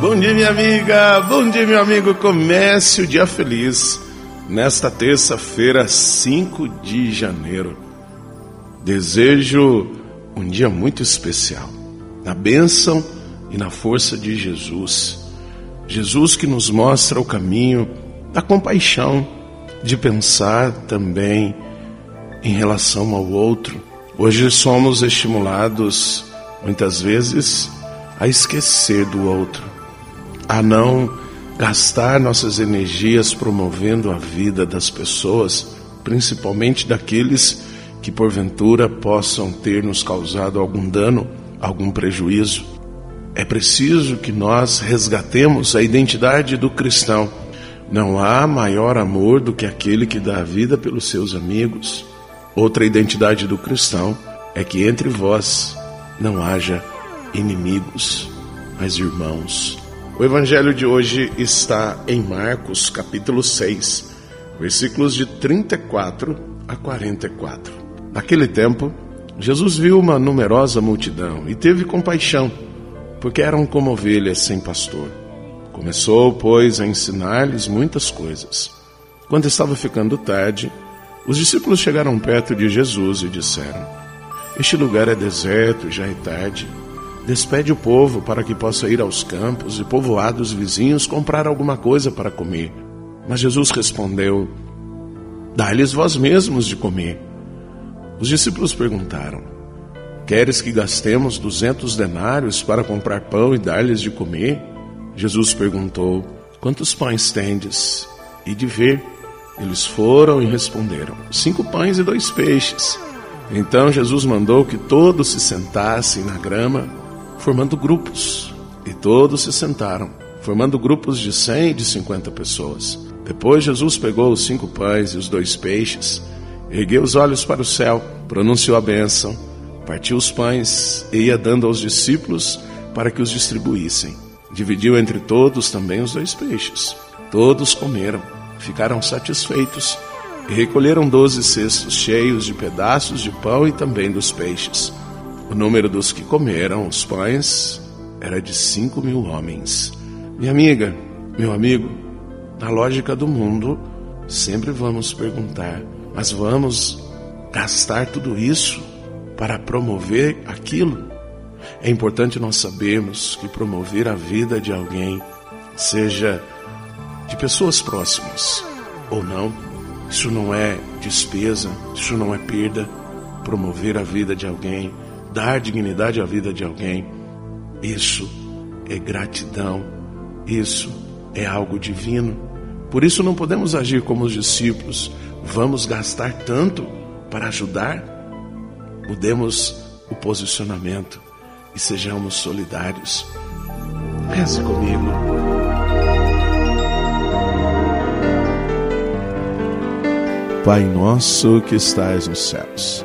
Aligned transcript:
Bom 0.00 0.14
dia, 0.14 0.34
minha 0.34 0.50
amiga. 0.50 1.20
Bom 1.22 1.48
dia, 1.48 1.66
meu 1.66 1.80
amigo. 1.80 2.14
Comece 2.14 3.00
o 3.00 3.06
dia 3.06 3.26
feliz 3.26 3.98
nesta 4.46 4.90
terça-feira, 4.90 5.88
5 5.88 6.68
de 6.82 7.10
janeiro. 7.10 7.78
Desejo 8.84 9.86
um 10.36 10.46
dia 10.46 10.68
muito 10.68 11.02
especial, 11.02 11.70
na 12.22 12.34
bênção 12.34 13.02
e 13.50 13.56
na 13.56 13.70
força 13.70 14.18
de 14.18 14.36
Jesus. 14.36 15.18
Jesus 15.88 16.36
que 16.36 16.46
nos 16.46 16.68
mostra 16.68 17.18
o 17.18 17.24
caminho 17.24 17.88
da 18.34 18.42
compaixão, 18.42 19.26
de 19.82 19.96
pensar 19.96 20.72
também 20.86 21.54
em 22.42 22.52
relação 22.52 23.14
ao 23.14 23.24
outro. 23.24 23.82
Hoje 24.18 24.50
somos 24.50 25.02
estimulados, 25.02 26.22
muitas 26.62 27.00
vezes, 27.00 27.70
a 28.20 28.28
esquecer 28.28 29.06
do 29.06 29.26
outro, 29.26 29.75
a 30.48 30.62
não 30.62 31.10
gastar 31.58 32.20
nossas 32.20 32.58
energias 32.58 33.32
promovendo 33.32 34.10
a 34.10 34.18
vida 34.18 34.66
das 34.66 34.90
pessoas, 34.90 35.76
principalmente 36.04 36.86
daqueles 36.86 37.64
que 38.02 38.12
porventura 38.12 38.88
possam 38.88 39.50
ter 39.50 39.82
nos 39.82 40.02
causado 40.02 40.60
algum 40.60 40.88
dano, 40.88 41.26
algum 41.60 41.90
prejuízo. 41.90 42.64
É 43.34 43.44
preciso 43.44 44.16
que 44.16 44.32
nós 44.32 44.80
resgatemos 44.80 45.74
a 45.74 45.82
identidade 45.82 46.56
do 46.56 46.70
cristão. 46.70 47.28
Não 47.90 48.18
há 48.18 48.46
maior 48.46 48.96
amor 48.96 49.40
do 49.40 49.52
que 49.52 49.66
aquele 49.66 50.06
que 50.06 50.18
dá 50.18 50.38
a 50.38 50.44
vida 50.44 50.76
pelos 50.76 51.08
seus 51.08 51.34
amigos. 51.34 52.04
Outra 52.54 52.84
identidade 52.84 53.46
do 53.46 53.58
cristão 53.58 54.16
é 54.54 54.64
que 54.64 54.84
entre 54.84 55.08
vós 55.08 55.76
não 56.18 56.42
haja 56.42 56.82
inimigos, 57.34 58.30
mas 58.80 58.96
irmãos. 58.96 59.85
O 60.18 60.24
evangelho 60.24 60.72
de 60.72 60.86
hoje 60.86 61.30
está 61.36 62.02
em 62.08 62.22
Marcos, 62.22 62.88
capítulo 62.88 63.42
6, 63.42 64.12
versículos 64.58 65.14
de 65.14 65.26
34 65.26 66.34
a 66.66 66.74
44. 66.74 67.70
Naquele 68.14 68.48
tempo, 68.48 68.90
Jesus 69.38 69.76
viu 69.76 70.00
uma 70.00 70.18
numerosa 70.18 70.80
multidão 70.80 71.44
e 71.46 71.54
teve 71.54 71.84
compaixão, 71.84 72.50
porque 73.20 73.42
eram 73.42 73.66
como 73.66 73.90
ovelhas 73.90 74.38
sem 74.38 74.58
pastor. 74.58 75.06
Começou, 75.70 76.32
pois, 76.32 76.80
a 76.80 76.86
ensinar-lhes 76.86 77.68
muitas 77.68 78.10
coisas. 78.10 78.70
Quando 79.28 79.44
estava 79.44 79.76
ficando 79.76 80.16
tarde, 80.16 80.72
os 81.28 81.36
discípulos 81.36 81.78
chegaram 81.78 82.18
perto 82.18 82.54
de 82.54 82.70
Jesus 82.70 83.20
e 83.20 83.28
disseram: 83.28 83.86
Este 84.58 84.78
lugar 84.78 85.08
é 85.08 85.14
deserto, 85.14 85.90
já 85.90 86.06
é 86.06 86.14
tarde 86.24 86.66
Despede 87.26 87.72
o 87.72 87.76
povo 87.76 88.22
para 88.22 88.44
que 88.44 88.54
possa 88.54 88.88
ir 88.88 89.00
aos 89.00 89.24
campos 89.24 89.80
e 89.80 89.84
povoados 89.84 90.52
vizinhos 90.52 91.08
comprar 91.08 91.48
alguma 91.48 91.76
coisa 91.76 92.08
para 92.08 92.30
comer. 92.30 92.72
Mas 93.28 93.40
Jesus 93.40 93.72
respondeu: 93.72 94.48
Dá-lhes 95.56 95.92
vós 95.92 96.16
mesmos 96.16 96.66
de 96.66 96.76
comer. 96.76 97.20
Os 98.20 98.28
discípulos 98.28 98.72
perguntaram: 98.72 99.42
Queres 100.24 100.62
que 100.62 100.70
gastemos 100.70 101.36
duzentos 101.36 101.96
denários 101.96 102.62
para 102.62 102.84
comprar 102.84 103.22
pão 103.22 103.52
e 103.52 103.58
dar-lhes 103.58 104.00
de 104.00 104.10
comer? 104.12 104.62
Jesus 105.16 105.52
perguntou: 105.52 106.24
Quantos 106.60 106.94
pães 106.94 107.32
tendes? 107.32 108.08
E 108.46 108.54
de 108.54 108.66
ver. 108.66 109.02
Eles 109.58 109.84
foram 109.84 110.40
e 110.40 110.46
responderam: 110.46 111.16
Cinco 111.32 111.64
pães 111.64 111.98
e 111.98 112.04
dois 112.04 112.30
peixes. 112.30 112.96
Então 113.50 113.90
Jesus 113.90 114.24
mandou 114.24 114.64
que 114.64 114.78
todos 114.78 115.32
se 115.32 115.40
sentassem 115.40 116.22
na 116.22 116.38
grama 116.38 116.86
formando 117.38 117.76
grupos. 117.76 118.54
E 118.84 118.92
todos 118.94 119.42
se 119.42 119.52
sentaram, 119.52 120.10
formando 120.42 120.78
grupos 120.78 121.18
de 121.18 121.32
cem 121.32 121.70
e 121.70 121.74
de 121.74 121.84
cinquenta 121.84 122.30
pessoas. 122.30 122.98
Depois 123.24 123.64
Jesus 123.64 123.98
pegou 123.98 124.32
os 124.32 124.44
cinco 124.44 124.68
pães 124.68 125.10
e 125.10 125.18
os 125.18 125.28
dois 125.28 125.56
peixes, 125.56 126.22
ergueu 126.70 127.02
os 127.02 127.16
olhos 127.16 127.44
para 127.44 127.60
o 127.60 127.64
céu, 127.64 128.00
pronunciou 128.28 128.76
a 128.76 128.80
bênção, 128.80 129.36
partiu 129.84 130.16
os 130.16 130.30
pães 130.30 131.04
e 131.12 131.22
ia 131.22 131.36
dando 131.36 131.66
aos 131.66 131.80
discípulos 131.80 132.60
para 132.94 133.10
que 133.10 133.20
os 133.20 133.30
distribuíssem. 133.30 134.16
Dividiu 134.52 134.96
entre 134.96 135.18
todos 135.18 135.70
também 135.70 136.00
os 136.00 136.12
dois 136.12 136.34
peixes. 136.34 136.96
Todos 137.30 137.74
comeram, 137.74 138.22
ficaram 138.58 139.02
satisfeitos 139.02 139.98
e 140.48 140.54
recolheram 140.54 141.08
doze 141.08 141.42
cestos 141.42 141.94
cheios 141.94 142.44
de 142.44 142.54
pedaços 142.54 143.20
de 143.20 143.30
pão 143.30 143.66
e 143.66 143.72
também 143.72 144.10
dos 144.10 144.30
peixes. 144.30 144.92
O 145.50 145.54
número 145.54 145.88
dos 145.88 146.12
que 146.12 146.22
comeram 146.22 146.88
os 146.88 147.04
pães 147.04 147.80
era 148.20 148.40
de 148.40 148.52
cinco 148.54 149.00
mil 149.00 149.24
homens. 149.24 149.92
Minha 150.38 150.50
amiga, 150.50 150.94
meu 151.38 151.52
amigo, 151.52 151.88
na 152.58 152.68
lógica 152.68 153.14
do 153.14 153.28
mundo, 153.28 153.78
sempre 154.26 154.70
vamos 154.70 155.14
perguntar, 155.14 155.82
mas 156.14 156.32
vamos 156.32 157.02
gastar 157.52 158.06
tudo 158.06 158.38
isso 158.38 158.82
para 159.36 159.58
promover 159.58 160.38
aquilo? 160.46 161.10
É 161.80 161.90
importante 161.90 162.40
nós 162.40 162.56
sabermos 162.56 163.36
que 163.36 163.48
promover 163.48 164.08
a 164.08 164.14
vida 164.14 164.60
de 164.60 164.72
alguém, 164.72 165.20
seja 165.76 166.42
de 167.28 167.36
pessoas 167.36 167.80
próximas 167.80 168.64
ou 169.10 169.22
não, 169.22 169.52
isso 170.08 170.30
não 170.30 170.54
é 170.54 170.78
despesa, 171.00 171.70
isso 171.94 172.16
não 172.16 172.34
é 172.34 172.38
perda. 172.38 172.88
Promover 173.44 173.96
a 173.96 174.02
vida 174.02 174.34
de 174.34 174.46
alguém 174.46 174.92
dar 175.36 175.60
dignidade 175.60 176.18
à 176.18 176.24
vida 176.24 176.50
de 176.50 176.64
alguém, 176.64 177.06
isso 177.82 178.26
é 178.88 178.98
gratidão, 178.98 179.84
isso 180.46 180.90
é 181.34 181.44
algo 181.44 181.78
divino. 181.78 182.34
Por 182.90 183.04
isso 183.04 183.22
não 183.22 183.34
podemos 183.34 183.74
agir 183.74 184.00
como 184.00 184.24
os 184.24 184.32
discípulos, 184.32 185.12
vamos 185.44 185.84
gastar 185.84 186.32
tanto 186.32 186.86
para 187.30 187.48
ajudar. 187.48 188.02
Mudemos 189.06 190.00
o 190.10 190.14
posicionamento 190.14 191.20
e 191.74 191.78
sejamos 191.78 192.32
solidários. 192.32 193.26
Reze 194.30 194.62
comigo. 194.62 195.12
Pai 200.64 200.82
nosso 200.82 201.60
que 201.60 201.74
estais 201.74 202.26
nos 202.26 202.48
céus 202.48 203.04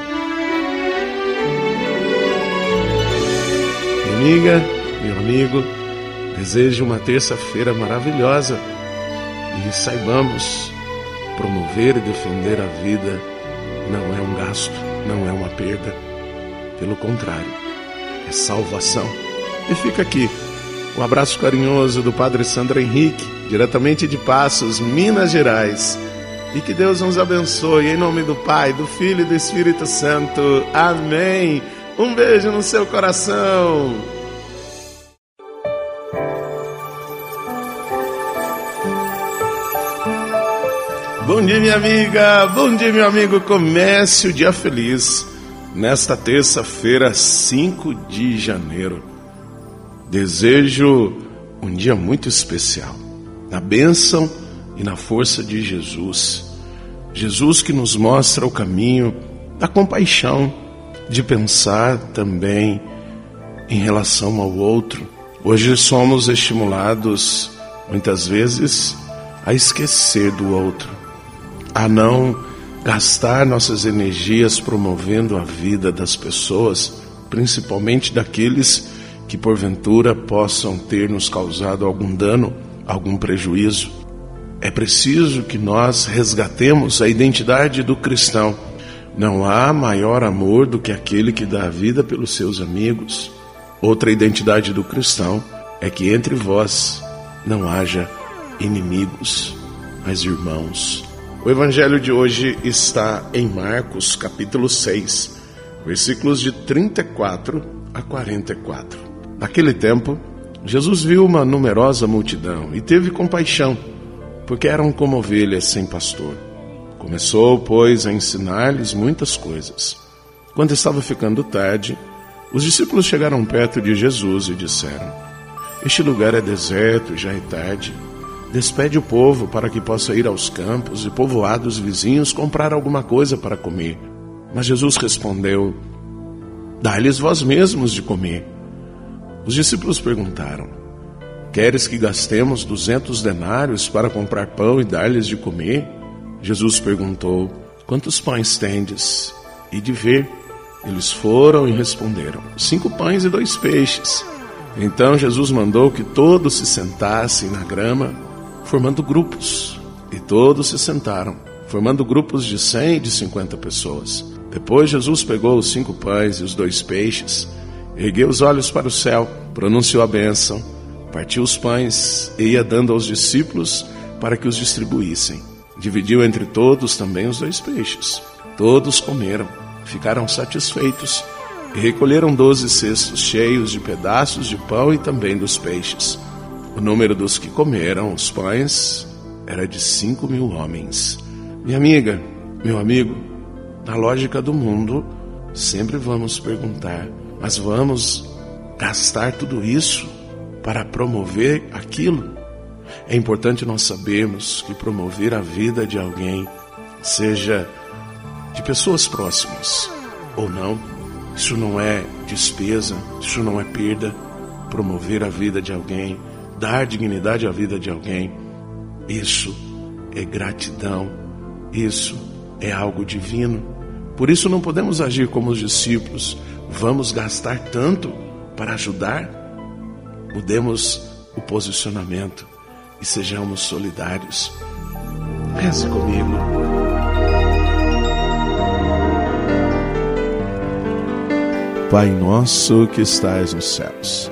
Amiga, 4.21 4.61
meu 5.01 5.17
amigo, 5.17 5.63
desejo 6.37 6.85
uma 6.85 6.99
terça-feira 6.99 7.73
maravilhosa 7.73 8.55
e 9.67 9.73
saibamos 9.73 10.71
promover 11.37 11.97
e 11.97 12.01
defender 12.01 12.61
a 12.61 12.67
vida 12.83 13.19
não 13.89 14.15
é 14.15 14.21
um 14.21 14.35
gasto, 14.35 14.75
não 15.07 15.27
é 15.27 15.31
uma 15.31 15.49
perda, 15.49 15.95
pelo 16.79 16.95
contrário, 16.95 17.51
é 18.29 18.31
salvação. 18.31 19.09
E 19.67 19.73
fica 19.73 20.03
aqui 20.03 20.29
um 20.95 21.01
abraço 21.01 21.39
carinhoso 21.39 22.03
do 22.03 22.13
Padre 22.13 22.43
Sandro 22.43 22.79
Henrique, 22.79 23.25
diretamente 23.49 24.05
de 24.05 24.17
Passos, 24.17 24.79
Minas 24.79 25.31
Gerais. 25.31 25.97
E 26.53 26.61
que 26.61 26.75
Deus 26.75 27.01
nos 27.01 27.17
abençoe 27.17 27.87
em 27.87 27.97
nome 27.97 28.21
do 28.21 28.35
Pai, 28.35 28.71
do 28.71 28.85
Filho 28.85 29.21
e 29.21 29.25
do 29.25 29.33
Espírito 29.33 29.87
Santo. 29.87 30.63
Amém. 30.75 31.63
Um 31.97 32.15
beijo 32.15 32.51
no 32.51 32.63
seu 32.63 32.85
coração. 32.85 33.95
Bom 41.27 41.45
dia, 41.45 41.59
minha 41.59 41.75
amiga. 41.75 42.47
Bom 42.47 42.75
dia, 42.75 42.91
meu 42.91 43.05
amigo. 43.05 43.39
Comece 43.41 44.27
o 44.27 44.33
dia 44.33 44.51
feliz 44.51 45.25
nesta 45.75 46.17
terça-feira, 46.17 47.13
5 47.13 47.93
de 48.09 48.39
janeiro. 48.39 49.03
Desejo 50.09 51.13
um 51.61 51.71
dia 51.71 51.95
muito 51.95 52.27
especial, 52.27 52.95
na 53.51 53.59
bênção 53.59 54.27
e 54.75 54.83
na 54.83 54.95
força 54.95 55.43
de 55.43 55.61
Jesus. 55.61 56.43
Jesus 57.13 57.61
que 57.61 57.71
nos 57.71 57.95
mostra 57.95 58.45
o 58.45 58.51
caminho 58.51 59.15
da 59.59 59.67
compaixão, 59.67 60.51
de 61.07 61.21
pensar 61.21 61.97
também 62.13 62.81
em 63.69 63.79
relação 63.79 64.41
ao 64.41 64.51
outro. 64.51 65.07
Hoje 65.43 65.77
somos 65.77 66.27
estimulados, 66.29 67.51
muitas 67.89 68.25
vezes, 68.25 68.97
a 69.45 69.53
esquecer 69.53 70.31
do 70.31 70.51
outro, 70.51 70.89
a 71.73 71.87
não 71.87 72.35
gastar 72.83 73.45
nossas 73.45 73.85
energias 73.85 74.59
promovendo 74.59 75.37
a 75.37 75.43
vida 75.43 75.91
das 75.91 76.15
pessoas, 76.15 77.01
principalmente 77.29 78.13
daqueles 78.13 78.89
que 79.27 79.37
porventura 79.37 80.13
possam 80.13 80.77
ter 80.77 81.09
nos 81.09 81.29
causado 81.29 81.85
algum 81.85 82.13
dano, 82.13 82.53
algum 82.85 83.15
prejuízo. 83.15 83.91
É 84.59 84.69
preciso 84.69 85.43
que 85.43 85.57
nós 85.57 86.05
resgatemos 86.05 87.01
a 87.01 87.07
identidade 87.07 87.81
do 87.81 87.95
cristão. 87.95 88.55
Não 89.17 89.45
há 89.45 89.71
maior 89.73 90.23
amor 90.23 90.65
do 90.65 90.79
que 90.79 90.91
aquele 90.91 91.31
que 91.31 91.45
dá 91.45 91.63
a 91.63 91.69
vida 91.69 92.03
pelos 92.03 92.35
seus 92.35 92.61
amigos. 92.61 93.31
Outra 93.81 94.11
identidade 94.11 94.73
do 94.73 94.83
cristão 94.83 95.43
é 95.79 95.89
que 95.89 96.13
entre 96.13 96.35
vós 96.35 97.01
não 97.45 97.67
haja 97.67 98.09
inimigos, 98.59 99.55
mas 100.05 100.23
irmãos. 100.23 101.10
O 101.43 101.49
evangelho 101.49 101.99
de 101.99 102.11
hoje 102.11 102.55
está 102.63 103.27
em 103.33 103.47
Marcos, 103.47 104.15
capítulo 104.15 104.69
6, 104.69 105.37
versículos 105.83 106.39
de 106.39 106.51
34 106.51 107.63
a 107.91 108.01
44. 108.03 108.99
Naquele 109.39 109.73
tempo, 109.73 110.19
Jesus 110.63 111.03
viu 111.03 111.25
uma 111.25 111.43
numerosa 111.43 112.05
multidão 112.05 112.69
e 112.75 112.79
teve 112.79 113.09
compaixão, 113.09 113.75
porque 114.45 114.67
eram 114.67 114.91
como 114.91 115.17
ovelhas 115.17 115.65
sem 115.65 115.83
pastor. 115.83 116.35
Começou, 116.99 117.57
pois, 117.57 118.05
a 118.05 118.13
ensinar-lhes 118.13 118.93
muitas 118.93 119.35
coisas. 119.35 119.97
Quando 120.53 120.75
estava 120.75 121.01
ficando 121.01 121.43
tarde, 121.43 121.97
os 122.53 122.61
discípulos 122.61 123.07
chegaram 123.07 123.43
perto 123.43 123.81
de 123.81 123.95
Jesus 123.95 124.47
e 124.47 124.53
disseram: 124.53 125.11
Este 125.83 126.03
lugar 126.03 126.35
é 126.35 126.41
deserto, 126.41 127.17
já 127.17 127.31
é 127.31 127.39
tarde 127.49 127.91
Despede 128.51 128.97
o 128.97 129.01
povo 129.01 129.47
para 129.47 129.69
que 129.69 129.79
possa 129.79 130.13
ir 130.13 130.27
aos 130.27 130.49
campos 130.49 131.05
e 131.05 131.09
povoados 131.09 131.79
vizinhos 131.79 132.33
comprar 132.33 132.73
alguma 132.73 133.01
coisa 133.01 133.37
para 133.37 133.55
comer. 133.55 133.97
Mas 134.53 134.65
Jesus 134.65 134.97
respondeu: 134.97 135.73
Dá-lhes 136.81 137.17
vós 137.17 137.41
mesmos 137.41 137.93
de 137.93 138.01
comer. 138.01 138.45
Os 139.45 139.53
discípulos 139.53 140.01
perguntaram: 140.01 140.69
Queres 141.53 141.87
que 141.87 141.97
gastemos 141.97 142.65
duzentos 142.65 143.21
denários 143.21 143.87
para 143.87 144.09
comprar 144.09 144.47
pão 144.47 144.81
e 144.81 144.83
dar-lhes 144.83 145.27
de 145.27 145.37
comer? 145.37 145.87
Jesus 146.41 146.77
perguntou: 146.77 147.49
Quantos 147.87 148.19
pães 148.19 148.57
tendes? 148.57 149.33
E 149.71 149.79
de 149.79 149.93
ver. 149.93 150.29
Eles 150.83 151.09
foram 151.09 151.69
e 151.69 151.71
responderam: 151.71 152.41
Cinco 152.57 152.89
pães 152.89 153.23
e 153.23 153.29
dois 153.29 153.55
peixes. 153.55 154.25
Então 154.75 155.17
Jesus 155.17 155.51
mandou 155.51 155.89
que 155.89 156.03
todos 156.03 156.55
se 156.55 156.65
sentassem 156.65 157.49
na 157.49 157.63
grama 157.63 158.13
formando 158.63 159.03
grupos. 159.03 159.79
E 160.11 160.19
todos 160.19 160.67
se 160.67 160.79
sentaram, 160.79 161.37
formando 161.67 162.03
grupos 162.03 162.45
de 162.45 162.59
cem 162.59 162.97
e 162.97 162.99
de 162.99 163.09
cinquenta 163.09 163.55
pessoas. 163.55 164.25
Depois 164.51 164.89
Jesus 164.89 165.23
pegou 165.23 165.57
os 165.57 165.71
cinco 165.71 165.93
pães 165.93 166.37
e 166.37 166.43
os 166.43 166.53
dois 166.53 166.81
peixes, 166.81 167.47
ergueu 167.95 168.27
os 168.27 168.41
olhos 168.41 168.69
para 168.69 168.87
o 168.87 168.91
céu, 168.91 169.29
pronunciou 169.53 170.03
a 170.03 170.07
bênção, 170.07 170.61
partiu 171.11 171.43
os 171.43 171.57
pães 171.57 172.31
e 172.37 172.43
ia 172.43 172.63
dando 172.63 172.91
aos 172.91 173.05
discípulos 173.05 173.85
para 174.19 174.35
que 174.35 174.47
os 174.47 174.57
distribuíssem. 174.57 175.41
Dividiu 175.77 176.23
entre 176.23 176.45
todos 176.45 176.97
também 176.97 177.27
os 177.27 177.39
dois 177.39 177.59
peixes. 177.59 178.21
Todos 178.57 178.99
comeram, 178.99 179.47
ficaram 179.85 180.27
satisfeitos 180.27 181.23
e 181.73 181.79
recolheram 181.79 182.35
doze 182.35 182.69
cestos 182.69 183.19
cheios 183.19 183.71
de 183.71 183.79
pedaços 183.79 184.47
de 184.47 184.57
pão 184.57 184.93
e 184.93 184.97
também 184.97 185.37
dos 185.37 185.57
peixes. 185.57 186.19
O 186.75 186.81
número 186.81 187.13
dos 187.13 187.37
que 187.37 187.49
comeram 187.49 188.13
os 188.13 188.31
pães 188.31 189.07
era 189.45 189.67
de 189.67 189.79
cinco 189.79 190.27
mil 190.27 190.49
homens. 190.49 191.19
Minha 191.63 191.77
amiga, 191.77 192.21
meu 192.63 192.77
amigo, 192.77 193.15
na 193.85 193.95
lógica 193.95 194.41
do 194.41 194.53
mundo, 194.53 195.05
sempre 195.53 195.97
vamos 195.97 196.39
perguntar, 196.39 197.07
mas 197.39 197.57
vamos 197.57 198.29
gastar 198.77 199.33
tudo 199.33 199.63
isso 199.63 200.07
para 200.63 200.85
promover 200.85 201.63
aquilo? 201.73 202.35
É 203.07 203.15
importante 203.15 203.65
nós 203.65 203.81
sabermos 203.81 204.63
que 204.65 204.73
promover 204.73 205.33
a 205.33 205.41
vida 205.41 205.85
de 205.85 205.97
alguém, 205.97 206.47
seja 207.01 207.67
de 208.53 208.61
pessoas 208.63 209.07
próximas 209.07 209.89
ou 210.35 210.49
não, 210.49 210.79
isso 211.35 211.55
não 211.55 211.79
é 211.79 212.03
despesa, 212.27 212.95
isso 213.19 213.41
não 213.43 213.59
é 213.59 213.63
perda. 213.63 214.13
Promover 214.69 215.23
a 215.23 215.29
vida 215.29 215.61
de 215.61 215.73
alguém 215.73 216.17
dar 216.61 216.85
dignidade 216.85 217.47
à 217.47 217.51
vida 217.51 217.79
de 217.79 217.89
alguém, 217.89 218.31
isso 219.09 219.53
é 220.15 220.23
gratidão, 220.23 221.09
isso 221.73 222.15
é 222.59 222.71
algo 222.71 223.03
divino. 223.03 223.65
Por 224.15 224.29
isso 224.29 224.47
não 224.47 224.61
podemos 224.61 225.01
agir 225.01 225.27
como 225.27 225.49
os 225.49 225.57
discípulos, 225.57 226.37
vamos 226.69 227.11
gastar 227.11 227.57
tanto 227.57 228.13
para 228.55 228.75
ajudar. 228.75 229.27
Mudemos 230.35 231.01
o 231.35 231.41
posicionamento 231.41 232.47
e 233.01 233.05
sejamos 233.05 233.61
solidários. 233.61 234.53
Reze 235.59 235.89
comigo. 235.89 236.37
Pai 241.89 242.09
nosso 242.11 242.87
que 242.87 243.01
estais 243.01 243.53
nos 243.53 243.65
céus 243.65 244.31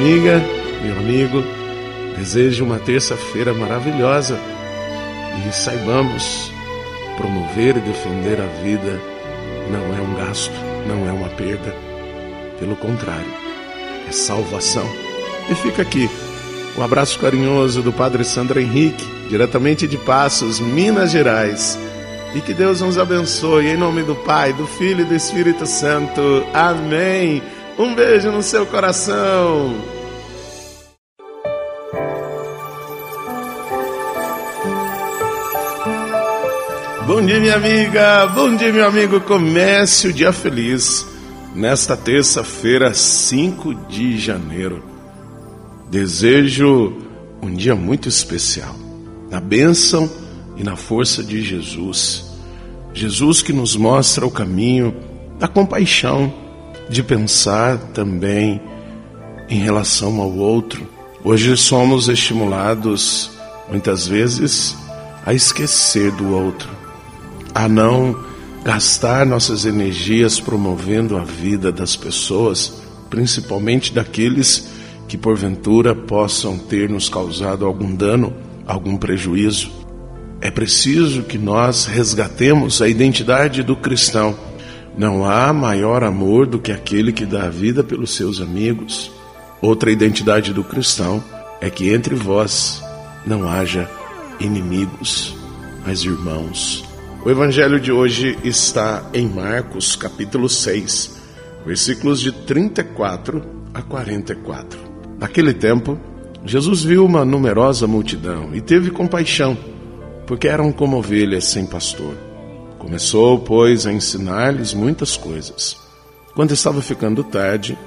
Amiga, 0.00 0.42
meu 0.82 0.96
amigo, 0.96 1.44
desejo 2.16 2.64
uma 2.64 2.78
terça-feira 2.78 3.52
maravilhosa 3.52 4.40
e 5.46 5.52
saibamos 5.52 6.50
promover 7.18 7.76
e 7.76 7.80
defender 7.80 8.40
a 8.40 8.46
vida 8.62 8.98
não 9.70 9.94
é 9.94 10.00
um 10.00 10.14
gasto, 10.14 10.54
não 10.86 11.06
é 11.06 11.12
uma 11.12 11.28
perda, 11.28 11.76
pelo 12.58 12.76
contrário, 12.76 13.30
é 14.08 14.10
salvação. 14.10 14.90
E 15.50 15.54
fica 15.54 15.82
aqui 15.82 16.08
um 16.78 16.82
abraço 16.82 17.18
carinhoso 17.18 17.82
do 17.82 17.92
Padre 17.92 18.24
Sandro 18.24 18.58
Henrique, 18.58 19.04
diretamente 19.28 19.86
de 19.86 19.98
Passos, 19.98 20.60
Minas 20.60 21.10
Gerais. 21.10 21.78
E 22.34 22.40
que 22.40 22.54
Deus 22.54 22.80
nos 22.80 22.96
abençoe 22.96 23.66
em 23.66 23.76
nome 23.76 24.02
do 24.02 24.14
Pai, 24.14 24.54
do 24.54 24.66
Filho 24.66 25.02
e 25.02 25.04
do 25.04 25.14
Espírito 25.14 25.66
Santo. 25.66 26.42
Amém. 26.54 27.42
Um 27.80 27.94
beijo 27.94 28.30
no 28.30 28.42
seu 28.42 28.66
coração. 28.66 29.74
Bom 37.06 37.24
dia, 37.24 37.40
minha 37.40 37.54
amiga. 37.54 38.26
Bom 38.34 38.54
dia, 38.54 38.70
meu 38.70 38.86
amigo. 38.86 39.18
Comece 39.22 40.08
o 40.08 40.12
dia 40.12 40.30
feliz 40.30 41.06
nesta 41.54 41.96
terça-feira, 41.96 42.92
5 42.92 43.74
de 43.88 44.18
janeiro. 44.18 44.84
Desejo 45.88 46.92
um 47.40 47.50
dia 47.50 47.74
muito 47.74 48.10
especial, 48.10 48.76
na 49.30 49.40
bênção 49.40 50.06
e 50.54 50.62
na 50.62 50.76
força 50.76 51.24
de 51.24 51.40
Jesus. 51.40 52.30
Jesus 52.92 53.40
que 53.40 53.54
nos 53.54 53.74
mostra 53.74 54.26
o 54.26 54.30
caminho 54.30 54.94
da 55.38 55.48
compaixão, 55.48 56.49
de 56.90 57.04
pensar 57.04 57.78
também 57.94 58.60
em 59.48 59.60
relação 59.60 60.20
ao 60.20 60.36
outro. 60.36 60.86
Hoje 61.22 61.56
somos 61.56 62.08
estimulados, 62.08 63.30
muitas 63.70 64.08
vezes, 64.08 64.76
a 65.24 65.32
esquecer 65.32 66.10
do 66.10 66.34
outro, 66.34 66.68
a 67.54 67.68
não 67.68 68.18
gastar 68.64 69.24
nossas 69.24 69.64
energias 69.64 70.40
promovendo 70.40 71.16
a 71.16 71.20
vida 71.20 71.70
das 71.70 71.94
pessoas, 71.94 72.82
principalmente 73.08 73.94
daqueles 73.94 74.68
que 75.06 75.16
porventura 75.16 75.94
possam 75.94 76.58
ter 76.58 76.90
nos 76.90 77.08
causado 77.08 77.64
algum 77.64 77.94
dano, 77.94 78.34
algum 78.66 78.96
prejuízo. 78.96 79.70
É 80.40 80.50
preciso 80.50 81.22
que 81.22 81.38
nós 81.38 81.84
resgatemos 81.84 82.82
a 82.82 82.88
identidade 82.88 83.62
do 83.62 83.76
cristão. 83.76 84.49
Não 85.00 85.24
há 85.24 85.50
maior 85.50 86.04
amor 86.04 86.44
do 86.44 86.58
que 86.58 86.70
aquele 86.70 87.10
que 87.10 87.24
dá 87.24 87.44
a 87.44 87.48
vida 87.48 87.82
pelos 87.82 88.14
seus 88.14 88.38
amigos. 88.38 89.10
Outra 89.62 89.90
identidade 89.90 90.52
do 90.52 90.62
cristão 90.62 91.24
é 91.58 91.70
que 91.70 91.88
entre 91.88 92.14
vós 92.14 92.84
não 93.24 93.48
haja 93.48 93.88
inimigos, 94.38 95.34
mas 95.86 96.02
irmãos. 96.02 96.84
O 97.24 97.30
evangelho 97.30 97.80
de 97.80 97.90
hoje 97.90 98.36
está 98.44 99.08
em 99.14 99.26
Marcos, 99.26 99.96
capítulo 99.96 100.50
6, 100.50 101.16
versículos 101.64 102.20
de 102.20 102.30
34 102.30 103.42
a 103.72 103.80
44. 103.80 104.78
Naquele 105.18 105.54
tempo, 105.54 105.98
Jesus 106.44 106.84
viu 106.84 107.06
uma 107.06 107.24
numerosa 107.24 107.86
multidão 107.86 108.50
e 108.52 108.60
teve 108.60 108.90
compaixão, 108.90 109.56
porque 110.26 110.46
eram 110.46 110.70
como 110.70 110.98
ovelhas 110.98 111.44
sem 111.44 111.64
pastor. 111.64 112.29
Começou, 112.80 113.38
pois, 113.38 113.86
a 113.86 113.92
ensinar-lhes 113.92 114.72
muitas 114.72 115.14
coisas. 115.14 115.76
Quando 116.34 116.52
estava 116.52 116.80
ficando 116.80 117.22
tarde, 117.22 117.78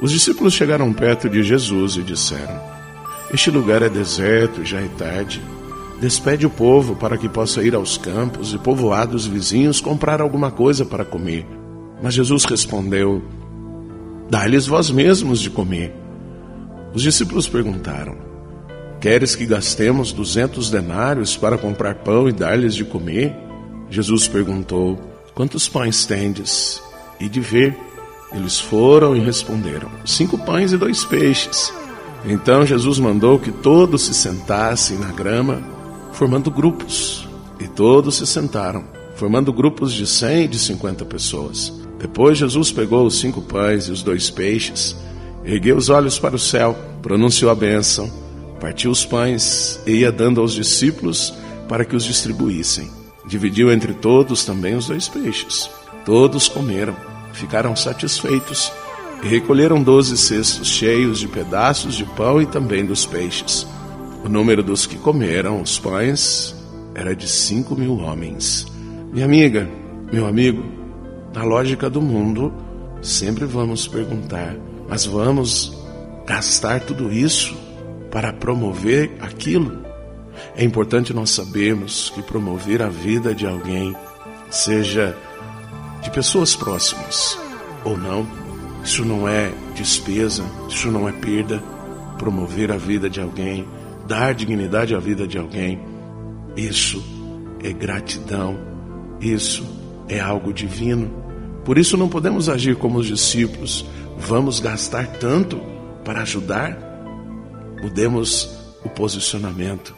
os 0.00 0.10
discípulos 0.10 0.54
chegaram 0.54 0.90
perto 0.90 1.28
de 1.28 1.42
Jesus 1.42 1.96
e 1.96 2.02
disseram: 2.02 2.58
Este 3.32 3.50
lugar 3.50 3.82
é 3.82 3.90
deserto, 3.90 4.64
já 4.64 4.80
é 4.80 4.88
tarde. 4.96 5.42
Despede 6.00 6.46
o 6.46 6.50
povo 6.50 6.96
para 6.96 7.18
que 7.18 7.28
possa 7.28 7.62
ir 7.62 7.74
aos 7.74 7.98
campos 7.98 8.54
e 8.54 8.58
povoados 8.58 9.26
vizinhos 9.26 9.82
comprar 9.82 10.20
alguma 10.22 10.50
coisa 10.50 10.84
para 10.86 11.04
comer. 11.04 11.46
Mas 12.02 12.14
Jesus 12.14 12.44
respondeu: 12.46 13.22
Dá-lhes 14.30 14.66
vós 14.66 14.90
mesmos 14.90 15.40
de 15.40 15.50
comer. 15.50 15.94
Os 16.94 17.02
discípulos 17.02 17.46
perguntaram: 17.46 18.16
Queres 18.98 19.36
que 19.36 19.44
gastemos 19.44 20.10
duzentos 20.10 20.70
denários 20.70 21.36
para 21.36 21.58
comprar 21.58 21.96
pão 21.96 22.26
e 22.30 22.32
dar-lhes 22.32 22.74
de 22.74 22.84
comer? 22.84 23.47
Jesus 23.90 24.28
perguntou: 24.28 24.98
Quantos 25.34 25.68
pães 25.68 26.04
tendes? 26.04 26.82
E 27.20 27.28
de 27.28 27.40
ver. 27.40 27.76
Eles 28.32 28.60
foram 28.60 29.16
e 29.16 29.20
responderam: 29.20 29.90
Cinco 30.04 30.36
pães 30.38 30.72
e 30.72 30.76
dois 30.76 31.04
peixes. 31.04 31.72
Então 32.24 32.66
Jesus 32.66 32.98
mandou 32.98 33.38
que 33.38 33.50
todos 33.50 34.02
se 34.02 34.14
sentassem 34.14 34.98
na 34.98 35.12
grama, 35.12 35.62
formando 36.12 36.50
grupos. 36.50 37.26
E 37.58 37.66
todos 37.66 38.16
se 38.16 38.26
sentaram, 38.26 38.84
formando 39.16 39.52
grupos 39.52 39.92
de 39.92 40.06
cem 40.06 40.44
e 40.44 40.48
de 40.48 40.58
cinquenta 40.58 41.04
pessoas. 41.04 41.72
Depois 41.98 42.38
Jesus 42.38 42.70
pegou 42.70 43.06
os 43.06 43.18
cinco 43.18 43.40
pães 43.42 43.84
e 43.84 43.92
os 43.92 44.02
dois 44.02 44.30
peixes 44.30 44.96
ergueu 45.44 45.76
os 45.76 45.88
olhos 45.88 46.18
para 46.18 46.36
o 46.36 46.38
céu, 46.38 46.76
pronunciou 47.00 47.50
a 47.50 47.54
bênção, 47.54 48.10
partiu 48.60 48.90
os 48.90 49.04
pães 49.04 49.80
e 49.86 50.00
ia 50.00 50.12
dando 50.12 50.40
aos 50.40 50.52
discípulos 50.52 51.32
para 51.66 51.84
que 51.84 51.96
os 51.96 52.04
distribuíssem. 52.04 52.97
Dividiu 53.28 53.70
entre 53.70 53.94
todos 53.94 54.44
também 54.44 54.74
os 54.74 54.88
dois 54.88 55.06
peixes. 55.06 55.70
Todos 56.04 56.48
comeram, 56.48 56.96
ficaram 57.32 57.76
satisfeitos 57.76 58.72
e 59.22 59.28
recolheram 59.28 59.80
doze 59.80 60.16
cestos 60.18 60.68
cheios 60.68 61.20
de 61.20 61.28
pedaços 61.28 61.94
de 61.94 62.04
pão 62.04 62.42
e 62.42 62.46
também 62.46 62.84
dos 62.84 63.06
peixes. 63.06 63.64
O 64.24 64.28
número 64.28 64.64
dos 64.64 64.86
que 64.86 64.96
comeram 64.96 65.62
os 65.62 65.78
pães 65.78 66.56
era 66.94 67.14
de 67.14 67.28
cinco 67.28 67.76
mil 67.76 67.98
homens. 67.98 68.66
Minha 69.12 69.26
amiga, 69.26 69.70
meu 70.12 70.26
amigo, 70.26 70.64
na 71.32 71.44
lógica 71.44 71.88
do 71.88 72.02
mundo, 72.02 72.52
sempre 73.00 73.44
vamos 73.44 73.86
perguntar 73.86 74.56
mas 74.88 75.04
vamos 75.04 75.76
gastar 76.26 76.80
tudo 76.80 77.12
isso 77.12 77.54
para 78.10 78.32
promover 78.32 79.12
aquilo. 79.20 79.86
É 80.56 80.64
importante 80.64 81.14
nós 81.14 81.30
sabermos 81.30 82.10
que 82.10 82.22
promover 82.22 82.82
a 82.82 82.88
vida 82.88 83.34
de 83.34 83.46
alguém, 83.46 83.94
seja 84.50 85.16
de 86.02 86.10
pessoas 86.10 86.54
próximas 86.54 87.38
ou 87.84 87.96
não, 87.96 88.26
isso 88.84 89.04
não 89.04 89.28
é 89.28 89.52
despesa, 89.74 90.44
isso 90.68 90.90
não 90.90 91.08
é 91.08 91.12
perda. 91.12 91.62
Promover 92.18 92.72
a 92.72 92.76
vida 92.76 93.08
de 93.08 93.20
alguém, 93.20 93.66
dar 94.06 94.34
dignidade 94.34 94.94
à 94.94 94.98
vida 94.98 95.26
de 95.26 95.38
alguém, 95.38 95.80
isso 96.56 97.02
é 97.62 97.72
gratidão, 97.72 98.58
isso 99.20 99.64
é 100.08 100.18
algo 100.18 100.52
divino. 100.52 101.10
Por 101.64 101.78
isso 101.78 101.96
não 101.96 102.08
podemos 102.08 102.48
agir 102.48 102.76
como 102.76 102.98
os 102.98 103.06
discípulos, 103.06 103.84
vamos 104.16 104.58
gastar 104.58 105.06
tanto 105.18 105.60
para 106.04 106.22
ajudar? 106.22 106.76
Mudemos 107.82 108.50
o 108.84 108.88
posicionamento 108.88 109.97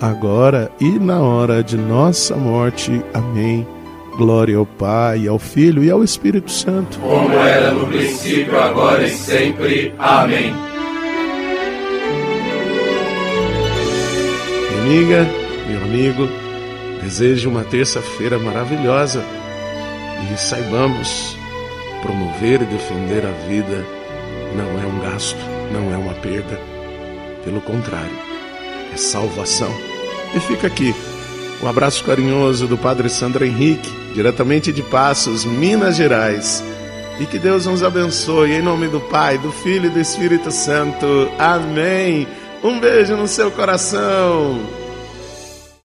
agora 0.00 0.70
e 0.80 0.98
na 0.98 1.20
hora 1.20 1.62
de 1.62 1.76
nossa 1.76 2.36
morte. 2.36 3.02
Amém. 3.12 3.66
Glória 4.16 4.56
ao 4.56 4.66
Pai, 4.66 5.26
ao 5.26 5.38
Filho 5.38 5.82
e 5.82 5.90
ao 5.90 6.04
Espírito 6.04 6.50
Santo. 6.50 6.98
Como 7.00 7.34
era 7.34 7.72
no 7.72 7.86
princípio, 7.86 8.58
agora 8.60 9.04
e 9.04 9.10
sempre. 9.10 9.92
Amém. 9.98 10.54
Minha 14.70 14.82
amiga, 14.82 15.26
meu 15.68 15.82
amigo, 15.82 16.28
desejo 17.02 17.50
uma 17.50 17.64
terça-feira 17.64 18.38
maravilhosa 18.38 19.24
e 20.32 20.38
saibamos 20.38 21.36
promover 22.02 22.62
e 22.62 22.66
defender 22.66 23.24
a 23.26 23.48
vida 23.48 23.84
não 24.54 24.80
é 24.80 24.86
um 24.86 25.00
gasto, 25.00 25.38
não 25.72 25.92
é 25.92 25.96
uma 25.96 26.14
perda. 26.14 26.60
Pelo 27.44 27.60
contrário, 27.60 28.16
é 28.94 28.96
salvação. 28.96 29.70
E 30.34 30.40
fica 30.40 30.66
aqui 30.66 30.94
um 31.64 31.68
abraço 31.68 32.04
carinhoso 32.04 32.66
do 32.66 32.76
Padre 32.76 33.08
Sandro 33.08 33.42
Henrique, 33.42 33.90
diretamente 34.12 34.70
de 34.70 34.82
Passos, 34.82 35.46
Minas 35.46 35.96
Gerais. 35.96 36.62
E 37.18 37.24
que 37.24 37.38
Deus 37.38 37.64
nos 37.64 37.82
abençoe, 37.82 38.52
em 38.52 38.60
nome 38.60 38.86
do 38.88 39.00
Pai, 39.00 39.38
do 39.38 39.50
Filho 39.50 39.86
e 39.86 39.90
do 39.90 39.98
Espírito 39.98 40.50
Santo. 40.50 41.06
Amém. 41.38 42.28
Um 42.62 42.78
beijo 42.80 43.16
no 43.16 43.26
seu 43.26 43.50
coração. 43.50 44.83